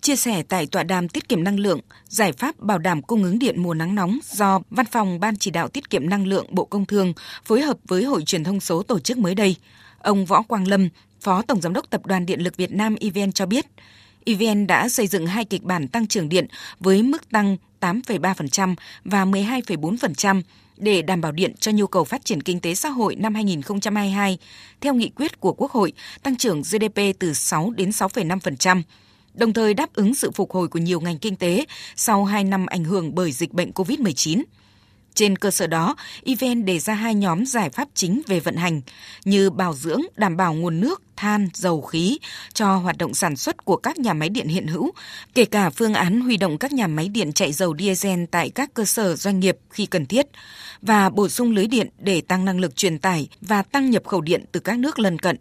[0.00, 3.38] Chia sẻ tại tọa đàm tiết kiệm năng lượng, giải pháp bảo đảm cung ứng
[3.38, 6.64] điện mùa nắng nóng do Văn phòng Ban chỉ đạo tiết kiệm năng lượng Bộ
[6.64, 7.12] Công Thương
[7.44, 9.56] phối hợp với Hội truyền thông số tổ chức mới đây,
[9.98, 10.88] ông Võ Quang Lâm,
[11.20, 13.66] Phó Tổng Giám đốc Tập đoàn Điện lực Việt Nam EVN cho biết,
[14.26, 16.46] EVN đã xây dựng hai kịch bản tăng trưởng điện
[16.80, 18.74] với mức tăng 8,3%
[19.04, 20.42] và 12,4%
[20.76, 24.38] để đảm bảo điện cho nhu cầu phát triển kinh tế xã hội năm 2022
[24.80, 25.92] theo nghị quyết của Quốc hội
[26.22, 28.82] tăng trưởng GDP từ 6 đến 6,5%,
[29.34, 31.64] đồng thời đáp ứng sự phục hồi của nhiều ngành kinh tế
[31.96, 34.42] sau 2 năm ảnh hưởng bởi dịch bệnh COVID-19.
[35.14, 38.80] Trên cơ sở đó, EVN đề ra hai nhóm giải pháp chính về vận hành
[39.24, 42.18] như bảo dưỡng, đảm bảo nguồn nước, than, dầu khí
[42.54, 44.90] cho hoạt động sản xuất của các nhà máy điện hiện hữu,
[45.34, 48.74] kể cả phương án huy động các nhà máy điện chạy dầu diesel tại các
[48.74, 50.26] cơ sở doanh nghiệp khi cần thiết
[50.82, 54.20] và bổ sung lưới điện để tăng năng lực truyền tải và tăng nhập khẩu
[54.20, 55.36] điện từ các nước lân cận.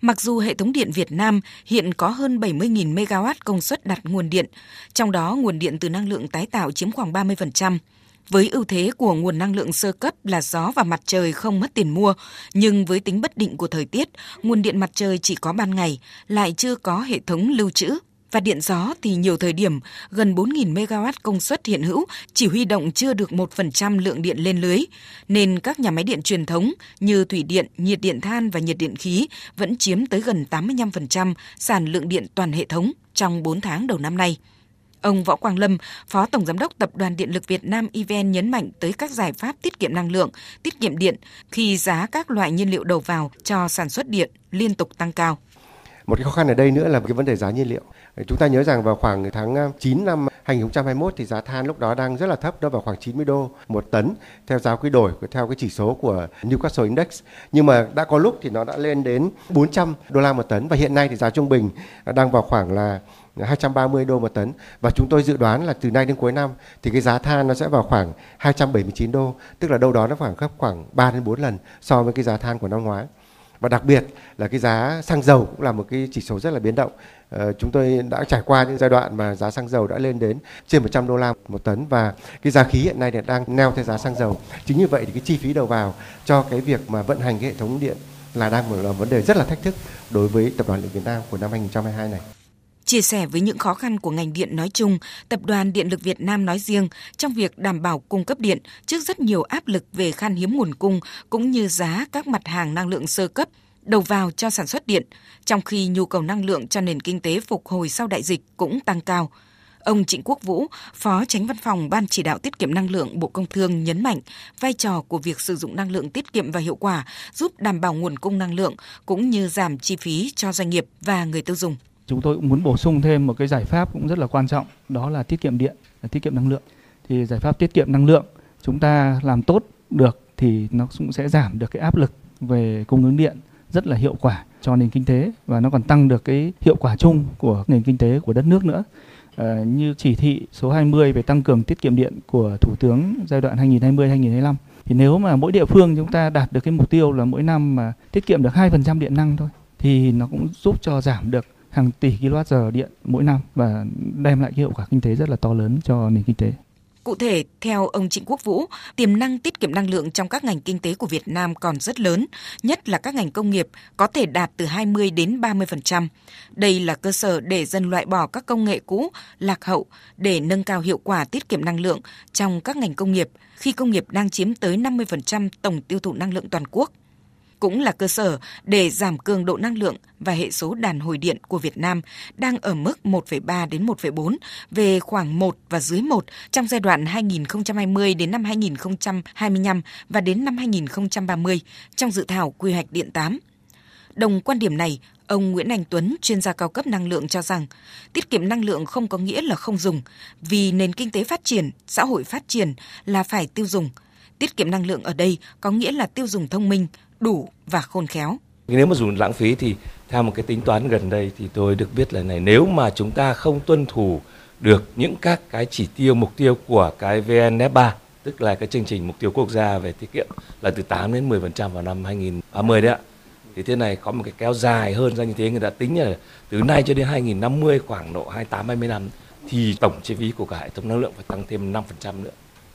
[0.00, 4.00] Mặc dù hệ thống điện Việt Nam hiện có hơn 70.000 MW công suất đặt
[4.04, 4.46] nguồn điện,
[4.94, 7.78] trong đó nguồn điện từ năng lượng tái tạo chiếm khoảng 30%,
[8.30, 11.60] với ưu thế của nguồn năng lượng sơ cấp là gió và mặt trời không
[11.60, 12.14] mất tiền mua,
[12.54, 14.08] nhưng với tính bất định của thời tiết,
[14.42, 17.98] nguồn điện mặt trời chỉ có ban ngày, lại chưa có hệ thống lưu trữ.
[18.30, 22.46] Và điện gió thì nhiều thời điểm gần 4.000 MW công suất hiện hữu chỉ
[22.46, 24.80] huy động chưa được 1% lượng điện lên lưới,
[25.28, 28.76] nên các nhà máy điện truyền thống như thủy điện, nhiệt điện than và nhiệt
[28.78, 33.60] điện khí vẫn chiếm tới gần 85% sản lượng điện toàn hệ thống trong 4
[33.60, 34.36] tháng đầu năm nay.
[35.02, 38.32] Ông Võ Quang Lâm, Phó Tổng Giám đốc Tập đoàn Điện lực Việt Nam EVN
[38.32, 40.30] nhấn mạnh tới các giải pháp tiết kiệm năng lượng,
[40.62, 41.16] tiết kiệm điện
[41.50, 45.12] khi giá các loại nhiên liệu đầu vào cho sản xuất điện liên tục tăng
[45.12, 45.38] cao.
[46.06, 47.80] Một cái khó khăn ở đây nữa là cái vấn đề giá nhiên liệu.
[48.26, 51.78] Chúng ta nhớ rằng vào khoảng tháng à, 9 năm 2021 thì giá than lúc
[51.78, 54.14] đó đang rất là thấp, đó vào khoảng 90 đô một tấn
[54.46, 57.22] theo giá quy đổi theo cái chỉ số của Newcastle Index.
[57.52, 60.68] Nhưng mà đã có lúc thì nó đã lên đến 400 đô la một tấn
[60.68, 61.70] và hiện nay thì giá trung bình
[62.14, 63.00] đang vào khoảng là
[63.40, 66.50] 230 đô một tấn và chúng tôi dự đoán là từ nay đến cuối năm
[66.82, 70.16] thì cái giá than nó sẽ vào khoảng 279 đô, tức là đâu đó nó
[70.16, 73.06] khoảng gấp khoảng 3 đến 4 lần so với cái giá than của năm ngoái.
[73.60, 74.04] Và đặc biệt
[74.38, 76.92] là cái giá xăng dầu cũng là một cái chỉ số rất là biến động.
[77.30, 80.18] Ờ, chúng tôi đã trải qua những giai đoạn mà giá xăng dầu đã lên
[80.18, 83.44] đến trên 100 đô la một tấn và cái giá khí hiện nay thì đang
[83.56, 84.40] neo theo giá xăng dầu.
[84.64, 85.94] Chính như vậy thì cái chi phí đầu vào
[86.24, 87.96] cho cái việc mà vận hành cái hệ thống điện
[88.34, 89.74] là đang một là vấn đề rất là thách thức
[90.10, 92.39] đối với tập đoàn điện Việt Nam của năm 2022 này.
[92.90, 96.02] Chia sẻ với những khó khăn của ngành điện nói chung, Tập đoàn Điện lực
[96.02, 99.68] Việt Nam nói riêng trong việc đảm bảo cung cấp điện trước rất nhiều áp
[99.68, 103.28] lực về khan hiếm nguồn cung cũng như giá các mặt hàng năng lượng sơ
[103.28, 103.48] cấp
[103.82, 105.06] đầu vào cho sản xuất điện,
[105.44, 108.40] trong khi nhu cầu năng lượng cho nền kinh tế phục hồi sau đại dịch
[108.56, 109.30] cũng tăng cao.
[109.80, 113.18] Ông Trịnh Quốc Vũ, Phó Tránh Văn phòng Ban Chỉ đạo Tiết kiệm Năng lượng
[113.18, 114.20] Bộ Công Thương nhấn mạnh
[114.60, 117.80] vai trò của việc sử dụng năng lượng tiết kiệm và hiệu quả giúp đảm
[117.80, 118.74] bảo nguồn cung năng lượng
[119.06, 121.76] cũng như giảm chi phí cho doanh nghiệp và người tiêu dùng.
[122.10, 124.46] Chúng tôi cũng muốn bổ sung thêm một cái giải pháp cũng rất là quan
[124.46, 126.62] trọng, đó là tiết kiệm điện, là tiết kiệm năng lượng.
[127.08, 128.24] Thì giải pháp tiết kiệm năng lượng
[128.62, 132.84] chúng ta làm tốt được thì nó cũng sẽ giảm được cái áp lực về
[132.88, 133.36] cung ứng điện
[133.70, 136.76] rất là hiệu quả cho nền kinh tế và nó còn tăng được cái hiệu
[136.76, 138.84] quả chung của nền kinh tế của đất nước nữa.
[139.36, 143.14] À, như chỉ thị số 20 về tăng cường tiết kiệm điện của Thủ tướng
[143.26, 144.54] giai đoạn 2020-2025
[144.84, 147.42] thì nếu mà mỗi địa phương chúng ta đạt được cái mục tiêu là mỗi
[147.42, 149.48] năm mà tiết kiệm được 2% điện năng thôi
[149.78, 153.84] thì nó cũng giúp cho giảm được hàng tỷ kWh điện mỗi năm và
[154.16, 156.52] đem lại cái hiệu quả kinh tế rất là to lớn cho nền kinh tế.
[157.04, 158.64] Cụ thể, theo ông Trịnh Quốc Vũ,
[158.96, 161.80] tiềm năng tiết kiệm năng lượng trong các ngành kinh tế của Việt Nam còn
[161.80, 162.26] rất lớn,
[162.62, 166.08] nhất là các ngành công nghiệp có thể đạt từ 20 đến 30%.
[166.50, 169.08] Đây là cơ sở để dần loại bỏ các công nghệ cũ,
[169.38, 169.86] lạc hậu
[170.16, 172.00] để nâng cao hiệu quả tiết kiệm năng lượng
[172.32, 176.12] trong các ngành công nghiệp khi công nghiệp đang chiếm tới 50% tổng tiêu thụ
[176.12, 176.92] năng lượng toàn quốc
[177.60, 181.18] cũng là cơ sở để giảm cường độ năng lượng và hệ số đàn hồi
[181.18, 182.00] điện của Việt Nam
[182.36, 184.36] đang ở mức 1,3 đến 1,4
[184.70, 190.44] về khoảng 1 và dưới 1 trong giai đoạn 2020 đến năm 2025 và đến
[190.44, 191.60] năm 2030
[191.96, 193.38] trong dự thảo quy hoạch điện 8.
[194.14, 197.42] Đồng quan điểm này, ông Nguyễn Anh Tuấn, chuyên gia cao cấp năng lượng cho
[197.42, 197.66] rằng,
[198.12, 200.02] tiết kiệm năng lượng không có nghĩa là không dùng,
[200.40, 202.74] vì nền kinh tế phát triển, xã hội phát triển
[203.04, 203.90] là phải tiêu dùng.
[204.38, 206.86] Tiết kiệm năng lượng ở đây có nghĩa là tiêu dùng thông minh,
[207.20, 208.36] đủ và khôn khéo.
[208.68, 209.76] Nếu mà dùng lãng phí thì
[210.08, 212.90] theo một cái tính toán gần đây thì tôi được biết là này, nếu mà
[212.90, 214.20] chúng ta không tuân thủ
[214.60, 217.90] được những các cái chỉ tiêu, mục tiêu của cái VNF3
[218.22, 220.26] tức là cái chương trình mục tiêu quốc gia về tiết kiệm
[220.62, 222.98] là từ 8 đến 10% vào năm 2030 đấy ạ.
[223.56, 226.00] Thì thế này có một cái kéo dài hơn ra như thế, người ta tính
[226.00, 226.16] là
[226.50, 229.08] từ nay cho đến 2050 khoảng độ 28 20 năm
[229.48, 231.82] thì tổng chi phí của cả hệ thống năng lượng phải tăng thêm 5%
[232.22, 232.30] nữa.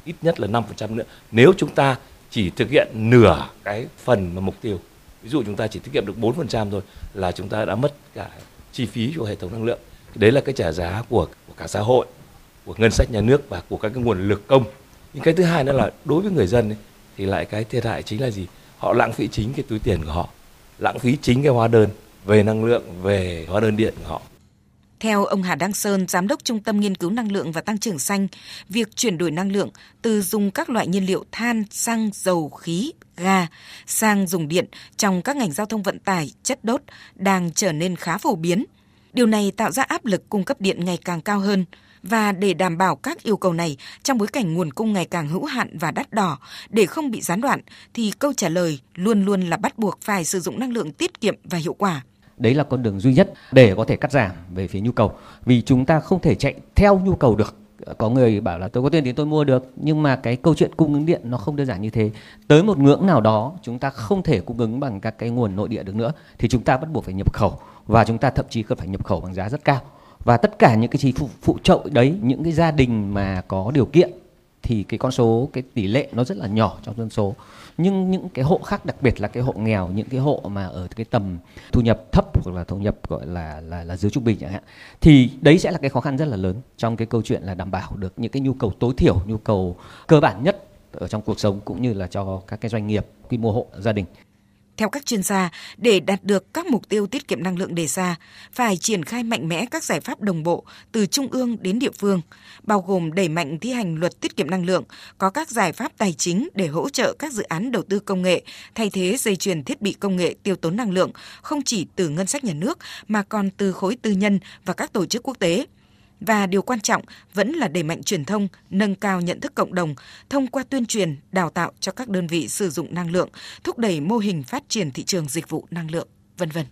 [0.06, 1.04] Ít nhất là 5% nữa.
[1.32, 1.96] Nếu chúng ta
[2.36, 4.80] chỉ thực hiện nửa cái phần mà mục tiêu.
[5.24, 6.82] Ví dụ chúng ta chỉ tiết kiệm được 4% thôi
[7.14, 8.30] là chúng ta đã mất cả
[8.72, 9.80] chi phí của hệ thống năng lượng.
[10.16, 12.06] Đấy là cái trả giá của, của cả xã hội
[12.66, 14.64] của ngân sách nhà nước và của các cái nguồn lực công.
[15.14, 16.78] Nhưng cái thứ hai nữa là đối với người dân ấy,
[17.18, 18.48] thì lại cái thiệt hại chính là gì?
[18.78, 20.30] Họ lãng phí chính cái túi tiền của họ
[20.80, 21.90] lãng phí chính cái hóa đơn
[22.26, 24.22] về năng lượng về hóa đơn điện của họ
[25.06, 27.78] theo ông Hà Đăng Sơn, Giám đốc Trung tâm Nghiên cứu Năng lượng và Tăng
[27.78, 28.28] trưởng Xanh,
[28.70, 29.70] việc chuyển đổi năng lượng
[30.02, 33.48] từ dùng các loại nhiên liệu than, xăng, dầu, khí, ga
[33.86, 34.66] sang dùng điện
[34.98, 36.82] trong các ngành giao thông vận tải, chất đốt
[37.16, 38.66] đang trở nên khá phổ biến.
[39.14, 41.66] Điều này tạo ra áp lực cung cấp điện ngày càng cao hơn.
[42.04, 45.28] Và để đảm bảo các yêu cầu này trong bối cảnh nguồn cung ngày càng
[45.28, 47.62] hữu hạn và đắt đỏ để không bị gián đoạn
[47.94, 51.22] thì câu trả lời luôn luôn là bắt buộc phải sử dụng năng lượng tiết
[51.22, 52.02] kiệm và hiệu quả
[52.38, 55.12] đấy là con đường duy nhất để có thể cắt giảm về phía nhu cầu.
[55.46, 57.56] Vì chúng ta không thể chạy theo nhu cầu được.
[57.98, 59.72] Có người bảo là tôi có tiền thì tôi mua được.
[59.76, 62.12] Nhưng mà cái câu chuyện cung ứng điện nó không đơn giản như thế.
[62.48, 65.56] Tới một ngưỡng nào đó chúng ta không thể cung ứng bằng các cái nguồn
[65.56, 67.60] nội địa được nữa thì chúng ta bắt buộc phải nhập khẩu.
[67.88, 69.82] Và chúng ta thậm chí cần phải nhập khẩu bằng giá rất cao.
[70.24, 73.42] Và tất cả những cái chi phụ, phụ trợ đấy những cái gia đình mà
[73.48, 74.12] có điều kiện
[74.66, 77.36] thì cái con số, cái tỷ lệ nó rất là nhỏ trong dân số.
[77.78, 80.66] Nhưng những cái hộ khác, đặc biệt là cái hộ nghèo, những cái hộ mà
[80.66, 81.38] ở cái tầm
[81.72, 84.52] thu nhập thấp hoặc là thu nhập, gọi là là là dưới trung bình chẳng
[84.52, 84.64] hạn,
[85.02, 87.54] thì đấy sẽ là cái khó khăn rất là lớn trong cái câu chuyện là
[87.54, 89.76] đảm bảo được những cái nhu cầu tối thiểu, nhu cầu
[90.08, 93.06] cơ bản nhất ở trong cuộc sống cũng như là cho các cái doanh nghiệp,
[93.30, 94.06] quy mô hộ, gia đình
[94.78, 97.88] theo các chuyên gia, để đạt được các mục tiêu tiết kiệm năng lượng đề
[97.88, 98.16] ra,
[98.52, 101.92] phải triển khai mạnh mẽ các giải pháp đồng bộ từ trung ương đến địa
[102.00, 102.22] phương,
[102.64, 104.84] bao gồm đẩy mạnh thi hành luật tiết kiệm năng lượng,
[105.18, 108.22] có các giải pháp tài chính để hỗ trợ các dự án đầu tư công
[108.22, 108.44] nghệ,
[108.76, 111.12] thay thế dây chuyền thiết bị công nghệ tiêu tốn năng lượng,
[111.42, 114.94] không chỉ từ ngân sách nhà nước mà còn từ khối tư nhân và các
[114.94, 115.66] tổ chức quốc tế
[116.26, 117.02] và điều quan trọng
[117.34, 119.96] vẫn là đẩy mạnh truyền thông, nâng cao nhận thức cộng đồng
[120.30, 123.30] thông qua tuyên truyền, đào tạo cho các đơn vị sử dụng năng lượng,
[123.64, 126.08] thúc đẩy mô hình phát triển thị trường dịch vụ năng lượng,
[126.38, 126.66] vân vân.